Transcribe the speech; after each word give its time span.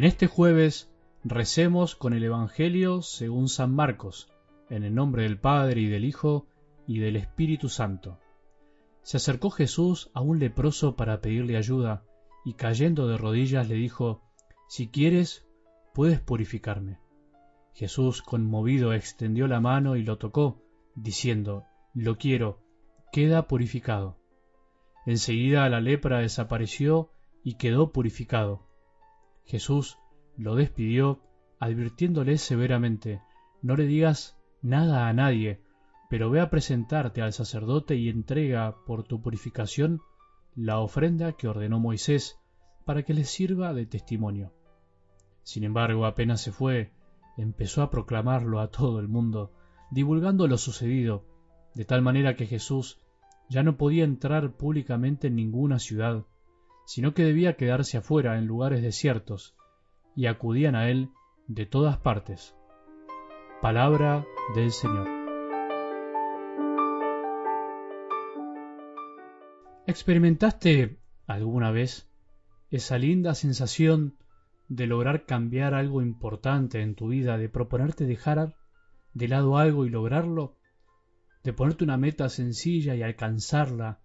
En 0.00 0.06
este 0.06 0.28
jueves 0.28 0.90
recemos 1.24 1.94
con 1.94 2.14
el 2.14 2.24
Evangelio 2.24 3.02
según 3.02 3.50
San 3.50 3.74
Marcos, 3.74 4.32
en 4.70 4.82
el 4.82 4.94
nombre 4.94 5.24
del 5.24 5.38
Padre 5.38 5.82
y 5.82 5.88
del 5.88 6.06
Hijo 6.06 6.46
y 6.86 7.00
del 7.00 7.16
Espíritu 7.16 7.68
Santo. 7.68 8.18
Se 9.02 9.18
acercó 9.18 9.50
Jesús 9.50 10.10
a 10.14 10.22
un 10.22 10.38
leproso 10.38 10.96
para 10.96 11.20
pedirle 11.20 11.58
ayuda, 11.58 12.02
y 12.46 12.54
cayendo 12.54 13.08
de 13.08 13.18
rodillas 13.18 13.68
le 13.68 13.74
dijo, 13.74 14.22
Si 14.70 14.88
quieres, 14.88 15.46
puedes 15.92 16.18
purificarme. 16.18 16.98
Jesús, 17.74 18.22
conmovido, 18.22 18.94
extendió 18.94 19.48
la 19.48 19.60
mano 19.60 19.96
y 19.96 20.02
lo 20.02 20.16
tocó, 20.16 20.62
diciendo, 20.94 21.66
Lo 21.92 22.16
quiero, 22.16 22.62
queda 23.12 23.46
purificado. 23.46 24.16
Enseguida 25.04 25.68
la 25.68 25.82
lepra 25.82 26.20
desapareció 26.20 27.10
y 27.44 27.56
quedó 27.56 27.92
purificado. 27.92 28.69
Jesús 29.44 29.98
lo 30.36 30.54
despidió, 30.54 31.20
advirtiéndole 31.58 32.38
severamente, 32.38 33.20
No 33.62 33.76
le 33.76 33.86
digas 33.86 34.38
nada 34.62 35.08
a 35.08 35.12
nadie, 35.12 35.60
pero 36.08 36.30
ve 36.30 36.40
a 36.40 36.50
presentarte 36.50 37.22
al 37.22 37.32
sacerdote 37.32 37.96
y 37.96 38.08
entrega 38.08 38.76
por 38.86 39.04
tu 39.04 39.22
purificación 39.22 40.00
la 40.54 40.78
ofrenda 40.78 41.32
que 41.32 41.48
ordenó 41.48 41.78
Moisés 41.78 42.38
para 42.84 43.02
que 43.04 43.14
les 43.14 43.30
sirva 43.30 43.72
de 43.72 43.86
testimonio. 43.86 44.52
Sin 45.42 45.64
embargo, 45.64 46.06
apenas 46.06 46.40
se 46.40 46.52
fue, 46.52 46.92
empezó 47.36 47.82
a 47.82 47.90
proclamarlo 47.90 48.60
a 48.60 48.68
todo 48.68 48.98
el 49.00 49.08
mundo, 49.08 49.52
divulgando 49.90 50.46
lo 50.48 50.58
sucedido, 50.58 51.24
de 51.74 51.84
tal 51.84 52.02
manera 52.02 52.34
que 52.34 52.46
Jesús 52.46 52.98
ya 53.48 53.62
no 53.62 53.76
podía 53.76 54.04
entrar 54.04 54.56
públicamente 54.56 55.28
en 55.28 55.36
ninguna 55.36 55.78
ciudad, 55.78 56.24
sino 56.90 57.14
que 57.14 57.22
debía 57.22 57.54
quedarse 57.54 57.98
afuera 57.98 58.36
en 58.36 58.48
lugares 58.48 58.82
desiertos, 58.82 59.54
y 60.16 60.26
acudían 60.26 60.74
a 60.74 60.90
él 60.90 61.10
de 61.46 61.64
todas 61.64 61.98
partes. 61.98 62.56
Palabra 63.62 64.26
del 64.56 64.72
Señor. 64.72 65.06
¿Experimentaste 69.86 70.98
alguna 71.28 71.70
vez 71.70 72.10
esa 72.72 72.98
linda 72.98 73.36
sensación 73.36 74.16
de 74.66 74.88
lograr 74.88 75.26
cambiar 75.26 75.74
algo 75.74 76.02
importante 76.02 76.82
en 76.82 76.96
tu 76.96 77.06
vida, 77.06 77.38
de 77.38 77.48
proponerte 77.48 78.04
dejar 78.04 78.56
de 79.14 79.28
lado 79.28 79.58
algo 79.58 79.86
y 79.86 79.90
lograrlo? 79.90 80.56
¿De 81.44 81.52
ponerte 81.52 81.84
una 81.84 81.98
meta 81.98 82.28
sencilla 82.28 82.96
y 82.96 83.04
alcanzarla? 83.04 84.00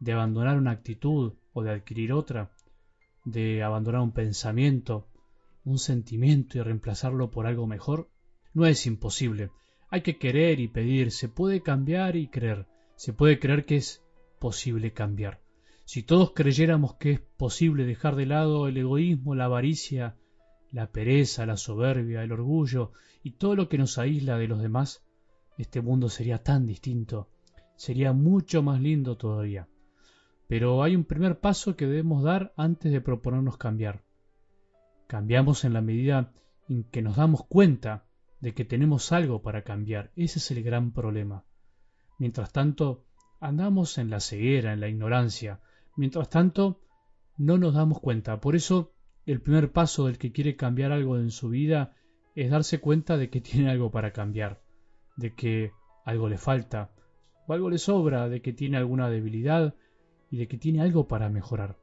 ¿De 0.00 0.12
abandonar 0.12 0.58
una 0.58 0.72
actitud 0.72 1.34
o 1.56 1.62
de 1.62 1.70
adquirir 1.70 2.12
otra? 2.12 2.52
¿De 3.24 3.62
abandonar 3.62 4.02
un 4.02 4.12
pensamiento 4.12 5.08
un 5.66 5.78
sentimiento 5.80 6.58
y 6.58 6.62
reemplazarlo 6.62 7.30
por 7.30 7.46
algo 7.46 7.66
mejor? 7.66 8.08
No 8.54 8.66
es 8.66 8.86
imposible. 8.86 9.50
Hay 9.90 10.02
que 10.02 10.16
querer 10.16 10.60
y 10.60 10.68
pedir, 10.68 11.10
se 11.10 11.28
puede 11.28 11.60
cambiar 11.60 12.14
y 12.14 12.28
creer, 12.28 12.66
se 12.94 13.12
puede 13.12 13.40
creer 13.40 13.64
que 13.66 13.76
es 13.76 14.02
posible 14.38 14.92
cambiar. 14.92 15.40
Si 15.84 16.04
todos 16.04 16.32
creyéramos 16.32 16.94
que 16.94 17.12
es 17.12 17.20
posible 17.20 17.84
dejar 17.84 18.14
de 18.14 18.26
lado 18.26 18.68
el 18.68 18.76
egoísmo, 18.76 19.34
la 19.34 19.46
avaricia, 19.46 20.16
la 20.70 20.92
pereza, 20.92 21.46
la 21.46 21.56
soberbia, 21.56 22.22
el 22.22 22.32
orgullo 22.32 22.92
y 23.24 23.32
todo 23.32 23.56
lo 23.56 23.68
que 23.68 23.78
nos 23.78 23.98
aísla 23.98 24.38
de 24.38 24.46
los 24.46 24.62
demás, 24.62 25.04
este 25.58 25.80
mundo 25.80 26.08
sería 26.10 26.44
tan 26.44 26.66
distinto, 26.66 27.28
sería 27.76 28.12
mucho 28.12 28.62
más 28.62 28.80
lindo 28.80 29.16
todavía. 29.16 29.68
Pero 30.48 30.82
hay 30.82 30.94
un 30.94 31.04
primer 31.04 31.40
paso 31.40 31.76
que 31.76 31.86
debemos 31.86 32.22
dar 32.22 32.52
antes 32.56 32.92
de 32.92 33.00
proponernos 33.00 33.56
cambiar. 33.56 34.04
Cambiamos 35.06 35.64
en 35.64 35.72
la 35.72 35.80
medida 35.80 36.32
en 36.68 36.84
que 36.84 37.02
nos 37.02 37.16
damos 37.16 37.44
cuenta 37.44 38.06
de 38.40 38.54
que 38.54 38.64
tenemos 38.64 39.12
algo 39.12 39.42
para 39.42 39.62
cambiar. 39.62 40.12
Ese 40.16 40.38
es 40.38 40.50
el 40.50 40.62
gran 40.62 40.92
problema. 40.92 41.44
Mientras 42.18 42.52
tanto, 42.52 43.04
andamos 43.40 43.98
en 43.98 44.10
la 44.10 44.20
ceguera, 44.20 44.72
en 44.72 44.80
la 44.80 44.88
ignorancia. 44.88 45.60
Mientras 45.96 46.28
tanto, 46.28 46.80
no 47.36 47.58
nos 47.58 47.74
damos 47.74 48.00
cuenta. 48.00 48.40
Por 48.40 48.56
eso, 48.56 48.92
el 49.24 49.40
primer 49.40 49.72
paso 49.72 50.06
del 50.06 50.18
que 50.18 50.32
quiere 50.32 50.56
cambiar 50.56 50.92
algo 50.92 51.18
en 51.18 51.30
su 51.30 51.48
vida 51.48 51.94
es 52.34 52.50
darse 52.50 52.80
cuenta 52.80 53.16
de 53.16 53.30
que 53.30 53.40
tiene 53.40 53.70
algo 53.70 53.90
para 53.90 54.12
cambiar, 54.12 54.62
de 55.16 55.34
que 55.34 55.72
algo 56.04 56.28
le 56.28 56.38
falta, 56.38 56.92
o 57.46 57.52
algo 57.52 57.70
le 57.70 57.78
sobra, 57.78 58.28
de 58.28 58.42
que 58.42 58.52
tiene 58.52 58.76
alguna 58.76 59.08
debilidad 59.08 59.74
y 60.30 60.38
de 60.38 60.48
que 60.48 60.58
tiene 60.58 60.80
algo 60.80 61.08
para 61.08 61.28
mejorar. 61.28 61.76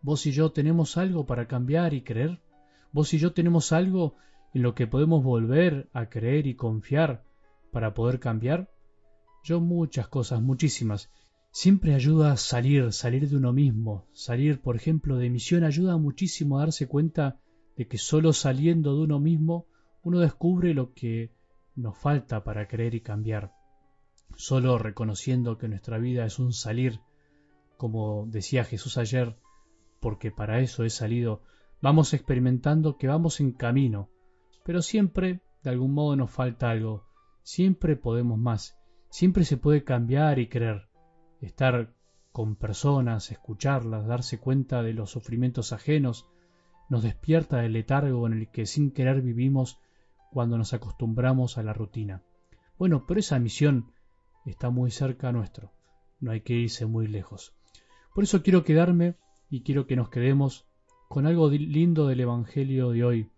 Vos 0.00 0.26
y 0.26 0.32
yo 0.32 0.50
tenemos 0.52 0.96
algo 0.96 1.26
para 1.26 1.46
cambiar 1.46 1.94
y 1.94 2.02
creer. 2.02 2.40
Vos 2.92 3.14
y 3.14 3.18
yo 3.18 3.32
tenemos 3.32 3.72
algo 3.72 4.16
en 4.52 4.62
lo 4.62 4.74
que 4.74 4.86
podemos 4.86 5.22
volver 5.22 5.88
a 5.92 6.08
creer 6.08 6.46
y 6.46 6.54
confiar 6.54 7.24
para 7.70 7.94
poder 7.94 8.18
cambiar. 8.18 8.68
Yo 9.44 9.60
muchas 9.60 10.08
cosas, 10.08 10.42
muchísimas. 10.42 11.10
Siempre 11.50 11.94
ayuda 11.94 12.32
a 12.32 12.36
salir, 12.36 12.92
salir 12.92 13.28
de 13.28 13.36
uno 13.36 13.52
mismo. 13.52 14.06
Salir, 14.12 14.60
por 14.60 14.74
ejemplo, 14.76 15.16
de 15.16 15.30
misión 15.30 15.64
ayuda 15.64 15.96
muchísimo 15.96 16.58
a 16.58 16.62
darse 16.62 16.88
cuenta 16.88 17.38
de 17.76 17.86
que 17.86 17.98
solo 17.98 18.32
saliendo 18.32 18.96
de 18.96 19.02
uno 19.02 19.20
mismo 19.20 19.66
uno 20.02 20.18
descubre 20.18 20.74
lo 20.74 20.94
que 20.94 21.30
nos 21.76 21.96
falta 21.96 22.44
para 22.44 22.66
creer 22.68 22.94
y 22.94 23.00
cambiar. 23.00 23.52
Solo 24.36 24.78
reconociendo 24.78 25.58
que 25.58 25.68
nuestra 25.68 25.98
vida 25.98 26.24
es 26.24 26.38
un 26.38 26.52
salir, 26.52 27.00
como 27.82 28.26
decía 28.28 28.62
Jesús 28.62 28.96
ayer, 28.96 29.36
porque 29.98 30.30
para 30.30 30.60
eso 30.60 30.84
he 30.84 30.88
salido, 30.88 31.42
vamos 31.80 32.14
experimentando 32.14 32.96
que 32.96 33.08
vamos 33.08 33.40
en 33.40 33.50
camino, 33.50 34.08
pero 34.64 34.82
siempre, 34.82 35.40
de 35.64 35.70
algún 35.70 35.92
modo, 35.92 36.14
nos 36.14 36.30
falta 36.30 36.70
algo, 36.70 37.08
siempre 37.42 37.96
podemos 37.96 38.38
más, 38.38 38.78
siempre 39.10 39.44
se 39.44 39.56
puede 39.56 39.82
cambiar 39.82 40.38
y 40.38 40.48
creer, 40.48 40.86
estar 41.40 41.92
con 42.30 42.54
personas, 42.54 43.32
escucharlas, 43.32 44.06
darse 44.06 44.38
cuenta 44.38 44.84
de 44.84 44.92
los 44.92 45.10
sufrimientos 45.10 45.72
ajenos, 45.72 46.28
nos 46.88 47.02
despierta 47.02 47.56
del 47.56 47.72
letargo 47.72 48.28
en 48.28 48.34
el 48.34 48.48
que 48.52 48.64
sin 48.64 48.92
querer 48.92 49.22
vivimos 49.22 49.80
cuando 50.30 50.56
nos 50.56 50.72
acostumbramos 50.72 51.58
a 51.58 51.64
la 51.64 51.72
rutina. 51.72 52.22
Bueno, 52.78 53.06
pero 53.08 53.18
esa 53.18 53.40
misión 53.40 53.90
está 54.46 54.70
muy 54.70 54.92
cerca 54.92 55.32
nuestro, 55.32 55.72
no 56.20 56.30
hay 56.30 56.42
que 56.42 56.54
irse 56.54 56.86
muy 56.86 57.08
lejos. 57.08 57.56
Por 58.14 58.24
eso 58.24 58.42
quiero 58.42 58.62
quedarme 58.62 59.16
y 59.48 59.62
quiero 59.62 59.86
que 59.86 59.96
nos 59.96 60.10
quedemos 60.10 60.66
con 61.08 61.26
algo 61.26 61.50
lindo 61.50 62.06
del 62.06 62.20
Evangelio 62.20 62.90
de 62.90 63.04
hoy. 63.04 63.30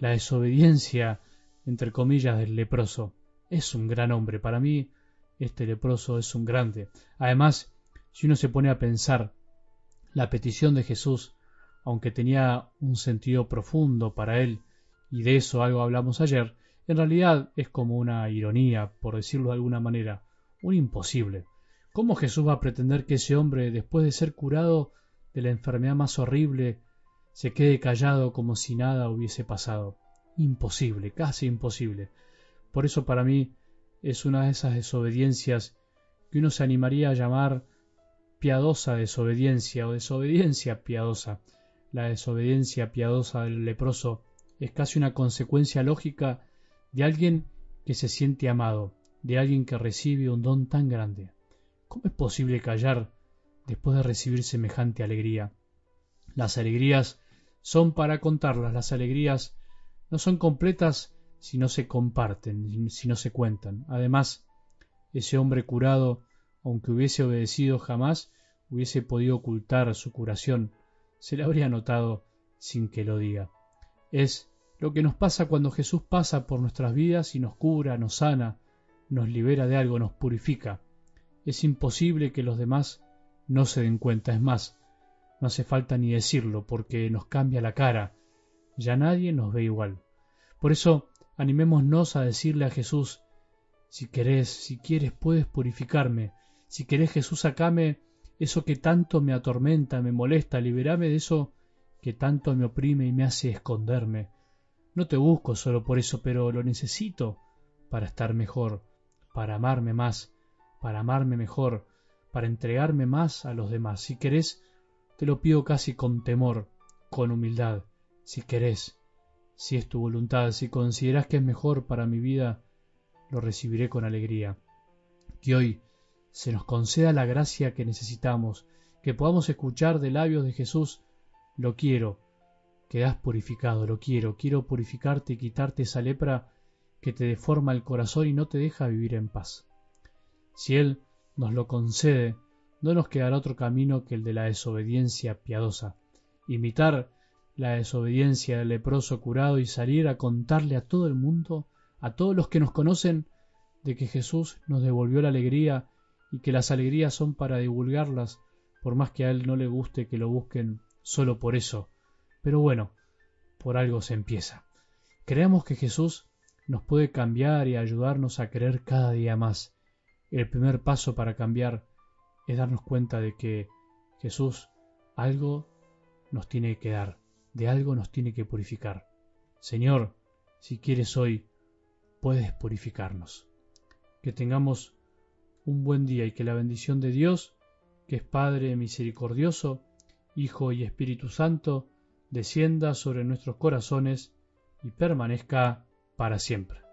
La 0.00 0.10
desobediencia, 0.10 1.20
entre 1.64 1.92
comillas, 1.92 2.38
del 2.38 2.56
leproso. 2.56 3.12
Es 3.50 3.74
un 3.74 3.86
gran 3.86 4.10
hombre. 4.10 4.40
Para 4.40 4.58
mí, 4.58 4.90
este 5.38 5.64
leproso 5.64 6.18
es 6.18 6.34
un 6.34 6.44
grande. 6.44 6.88
Además, 7.18 7.72
si 8.10 8.26
uno 8.26 8.34
se 8.34 8.48
pone 8.48 8.68
a 8.68 8.78
pensar, 8.78 9.32
la 10.12 10.28
petición 10.28 10.74
de 10.74 10.82
Jesús, 10.82 11.36
aunque 11.84 12.10
tenía 12.10 12.68
un 12.80 12.96
sentido 12.96 13.48
profundo 13.48 14.14
para 14.14 14.40
él, 14.40 14.60
y 15.10 15.22
de 15.22 15.36
eso 15.36 15.62
algo 15.62 15.82
hablamos 15.82 16.20
ayer, 16.20 16.56
en 16.88 16.96
realidad 16.96 17.52
es 17.54 17.68
como 17.68 17.96
una 17.96 18.28
ironía, 18.28 18.92
por 19.00 19.14
decirlo 19.14 19.50
de 19.50 19.54
alguna 19.54 19.78
manera, 19.78 20.24
un 20.62 20.74
imposible. 20.74 21.44
¿Cómo 21.92 22.14
Jesús 22.14 22.46
va 22.46 22.54
a 22.54 22.60
pretender 22.60 23.04
que 23.04 23.14
ese 23.14 23.36
hombre, 23.36 23.70
después 23.70 24.04
de 24.04 24.12
ser 24.12 24.34
curado, 24.34 24.92
de 25.34 25.42
la 25.42 25.50
enfermedad 25.50 25.94
más 25.94 26.18
horrible 26.18 26.80
se 27.32 27.52
quede 27.52 27.80
callado 27.80 28.32
como 28.32 28.56
si 28.56 28.74
nada 28.74 29.08
hubiese 29.08 29.44
pasado. 29.44 29.96
Imposible, 30.36 31.12
casi 31.12 31.46
imposible. 31.46 32.10
Por 32.72 32.84
eso 32.84 33.04
para 33.04 33.24
mí 33.24 33.54
es 34.02 34.24
una 34.24 34.44
de 34.44 34.50
esas 34.50 34.74
desobediencias 34.74 35.76
que 36.30 36.38
uno 36.38 36.50
se 36.50 36.64
animaría 36.64 37.10
a 37.10 37.14
llamar 37.14 37.64
piadosa 38.38 38.94
desobediencia 38.94 39.86
o 39.86 39.92
desobediencia 39.92 40.82
piadosa. 40.82 41.40
La 41.92 42.04
desobediencia 42.04 42.92
piadosa 42.92 43.44
del 43.44 43.64
leproso 43.64 44.22
es 44.58 44.70
casi 44.70 44.98
una 44.98 45.12
consecuencia 45.12 45.82
lógica 45.82 46.46
de 46.92 47.04
alguien 47.04 47.44
que 47.84 47.94
se 47.94 48.08
siente 48.08 48.48
amado, 48.48 48.94
de 49.22 49.38
alguien 49.38 49.64
que 49.64 49.76
recibe 49.78 50.30
un 50.30 50.42
don 50.42 50.66
tan 50.66 50.88
grande. 50.88 51.30
¿Cómo 51.90 52.04
es 52.04 52.12
posible 52.12 52.60
callar 52.60 53.10
después 53.66 53.96
de 53.96 54.04
recibir 54.04 54.44
semejante 54.44 55.02
alegría. 55.02 55.52
Las 56.36 56.56
alegrías 56.56 57.18
son 57.62 57.94
para 57.94 58.20
contarlas, 58.20 58.72
las 58.72 58.92
alegrías 58.92 59.56
no 60.08 60.18
son 60.18 60.36
completas 60.36 61.16
si 61.40 61.58
no 61.58 61.68
se 61.68 61.88
comparten, 61.88 62.90
si 62.90 63.08
no 63.08 63.16
se 63.16 63.32
cuentan. 63.32 63.86
Además, 63.88 64.46
ese 65.12 65.36
hombre 65.36 65.66
curado, 65.66 66.22
aunque 66.62 66.92
hubiese 66.92 67.24
obedecido 67.24 67.80
jamás, 67.80 68.30
hubiese 68.70 69.02
podido 69.02 69.34
ocultar 69.34 69.92
su 69.96 70.12
curación, 70.12 70.70
se 71.18 71.36
le 71.36 71.42
habría 71.42 71.68
notado 71.68 72.24
sin 72.58 72.88
que 72.88 73.04
lo 73.04 73.18
diga. 73.18 73.50
Es 74.12 74.48
lo 74.78 74.92
que 74.92 75.02
nos 75.02 75.16
pasa 75.16 75.46
cuando 75.46 75.72
Jesús 75.72 76.02
pasa 76.08 76.46
por 76.46 76.60
nuestras 76.60 76.94
vidas 76.94 77.34
y 77.34 77.40
nos 77.40 77.56
cura, 77.56 77.98
nos 77.98 78.14
sana, 78.14 78.60
nos 79.08 79.28
libera 79.28 79.66
de 79.66 79.76
algo, 79.76 79.98
nos 79.98 80.12
purifica. 80.12 80.80
Es 81.44 81.64
imposible 81.64 82.32
que 82.32 82.42
los 82.42 82.58
demás 82.58 83.02
no 83.46 83.66
se 83.66 83.82
den 83.82 83.98
cuenta. 83.98 84.32
Es 84.32 84.40
más, 84.40 84.78
no 85.40 85.46
hace 85.46 85.64
falta 85.64 85.96
ni 85.98 86.12
decirlo 86.12 86.66
porque 86.66 87.08
nos 87.10 87.26
cambia 87.26 87.60
la 87.60 87.72
cara, 87.72 88.14
ya 88.76 88.96
nadie 88.96 89.32
nos 89.32 89.52
ve 89.52 89.64
igual. 89.64 90.02
Por 90.60 90.72
eso 90.72 91.08
animémonos 91.36 92.16
a 92.16 92.22
decirle 92.22 92.66
a 92.66 92.70
Jesús, 92.70 93.22
si 93.88 94.08
querés, 94.08 94.48
si 94.48 94.78
quieres, 94.78 95.12
puedes 95.12 95.46
purificarme. 95.46 96.32
Si 96.68 96.84
querés, 96.84 97.10
Jesús, 97.10 97.40
sacame 97.40 98.00
eso 98.38 98.64
que 98.64 98.76
tanto 98.76 99.20
me 99.20 99.32
atormenta, 99.32 100.00
me 100.00 100.12
molesta, 100.12 100.60
liberame 100.60 101.08
de 101.08 101.16
eso 101.16 101.52
que 102.00 102.12
tanto 102.12 102.54
me 102.54 102.64
oprime 102.64 103.06
y 103.06 103.12
me 103.12 103.24
hace 103.24 103.50
esconderme. 103.50 104.30
No 104.94 105.06
te 105.06 105.16
busco 105.16 105.56
solo 105.56 105.84
por 105.84 105.98
eso, 105.98 106.22
pero 106.22 106.50
lo 106.52 106.62
necesito 106.62 107.38
para 107.90 108.06
estar 108.06 108.32
mejor, 108.32 108.84
para 109.34 109.56
amarme 109.56 109.92
más, 109.92 110.32
para 110.80 111.00
amarme 111.00 111.36
mejor, 111.36 111.86
para 112.32 112.46
entregarme 112.46 113.06
más 113.06 113.44
a 113.44 113.54
los 113.54 113.70
demás. 113.70 114.00
Si 114.00 114.16
querés, 114.16 114.62
te 115.16 115.26
lo 115.26 115.40
pido 115.40 115.64
casi 115.64 115.94
con 115.94 116.24
temor, 116.24 116.68
con 117.10 117.30
humildad, 117.30 117.84
si 118.24 118.42
querés, 118.42 118.98
si 119.56 119.76
es 119.76 119.88
tu 119.88 120.00
voluntad, 120.00 120.52
si 120.52 120.68
consideras 120.68 121.26
que 121.26 121.36
es 121.36 121.42
mejor 121.42 121.86
para 121.86 122.06
mi 122.06 122.18
vida, 122.18 122.62
lo 123.30 123.40
recibiré 123.40 123.88
con 123.88 124.04
alegría. 124.04 124.56
Que 125.40 125.54
hoy 125.54 125.82
se 126.30 126.52
nos 126.52 126.64
conceda 126.64 127.12
la 127.12 127.26
gracia 127.26 127.74
que 127.74 127.84
necesitamos, 127.84 128.66
que 129.02 129.14
podamos 129.14 129.48
escuchar 129.48 130.00
de 130.00 130.10
labios 130.10 130.44
de 130.44 130.52
Jesús, 130.52 131.02
lo 131.56 131.76
quiero, 131.76 132.20
quedas 132.88 133.16
purificado, 133.16 133.86
lo 133.86 133.98
quiero, 133.98 134.36
quiero 134.36 134.66
purificarte 134.66 135.34
y 135.34 135.36
quitarte 135.36 135.82
esa 135.82 136.00
lepra 136.00 136.52
que 137.00 137.12
te 137.12 137.24
deforma 137.24 137.72
el 137.72 137.82
corazón 137.82 138.26
y 138.26 138.32
no 138.32 138.48
te 138.48 138.58
deja 138.58 138.88
vivir 138.88 139.14
en 139.14 139.28
paz. 139.28 139.69
Si 140.60 140.76
Él 140.76 141.00
nos 141.36 141.54
lo 141.54 141.66
concede, 141.66 142.36
no 142.82 142.92
nos 142.92 143.08
quedará 143.08 143.34
otro 143.34 143.56
camino 143.56 144.04
que 144.04 144.14
el 144.14 144.22
de 144.22 144.34
la 144.34 144.42
desobediencia 144.42 145.40
piadosa, 145.40 145.96
imitar 146.48 147.10
la 147.56 147.70
desobediencia 147.76 148.58
del 148.58 148.68
leproso 148.68 149.22
curado 149.22 149.58
y 149.58 149.64
salir 149.64 150.06
a 150.06 150.18
contarle 150.18 150.76
a 150.76 150.86
todo 150.86 151.06
el 151.06 151.14
mundo, 151.14 151.66
a 151.98 152.14
todos 152.14 152.36
los 152.36 152.48
que 152.48 152.60
nos 152.60 152.72
conocen, 152.72 153.24
de 153.84 153.96
que 153.96 154.06
Jesús 154.06 154.60
nos 154.66 154.82
devolvió 154.82 155.22
la 155.22 155.30
alegría 155.30 155.88
y 156.30 156.40
que 156.40 156.52
las 156.52 156.70
alegrías 156.70 157.14
son 157.14 157.34
para 157.34 157.56
divulgarlas, 157.56 158.38
por 158.82 158.96
más 158.96 159.12
que 159.12 159.24
a 159.24 159.30
Él 159.30 159.46
no 159.46 159.56
le 159.56 159.66
guste 159.66 160.08
que 160.08 160.18
lo 160.18 160.28
busquen 160.28 160.82
solo 161.00 161.38
por 161.38 161.56
eso. 161.56 161.88
Pero 162.42 162.60
bueno, 162.60 162.92
por 163.56 163.78
algo 163.78 164.02
se 164.02 164.12
empieza. 164.12 164.66
Creemos 165.24 165.64
que 165.64 165.74
Jesús 165.74 166.28
nos 166.66 166.82
puede 166.82 167.10
cambiar 167.10 167.66
y 167.66 167.76
ayudarnos 167.76 168.40
a 168.40 168.50
creer 168.50 168.82
cada 168.82 169.12
día 169.12 169.36
más. 169.36 169.74
El 170.30 170.48
primer 170.48 170.82
paso 170.82 171.16
para 171.16 171.34
cambiar 171.34 171.86
es 172.46 172.56
darnos 172.56 172.82
cuenta 172.82 173.20
de 173.20 173.34
que 173.36 173.68
Jesús 174.20 174.68
algo 175.16 175.68
nos 176.30 176.48
tiene 176.48 176.78
que 176.78 176.90
dar, 176.90 177.18
de 177.52 177.68
algo 177.68 177.96
nos 177.96 178.10
tiene 178.10 178.32
que 178.32 178.44
purificar. 178.44 179.08
Señor, 179.58 180.14
si 180.60 180.78
quieres 180.78 181.16
hoy, 181.16 181.46
puedes 182.20 182.52
purificarnos. 182.52 183.48
Que 184.22 184.32
tengamos 184.32 184.94
un 185.64 185.82
buen 185.82 186.06
día 186.06 186.26
y 186.26 186.32
que 186.32 186.44
la 186.44 186.54
bendición 186.54 187.00
de 187.00 187.10
Dios, 187.10 187.56
que 188.06 188.16
es 188.16 188.22
Padre 188.22 188.76
misericordioso, 188.76 189.82
Hijo 190.36 190.70
y 190.70 190.84
Espíritu 190.84 191.28
Santo, 191.28 191.88
descienda 192.30 192.94
sobre 192.94 193.24
nuestros 193.24 193.56
corazones 193.56 194.32
y 194.84 194.90
permanezca 194.90 195.86
para 196.16 196.38
siempre. 196.38 196.89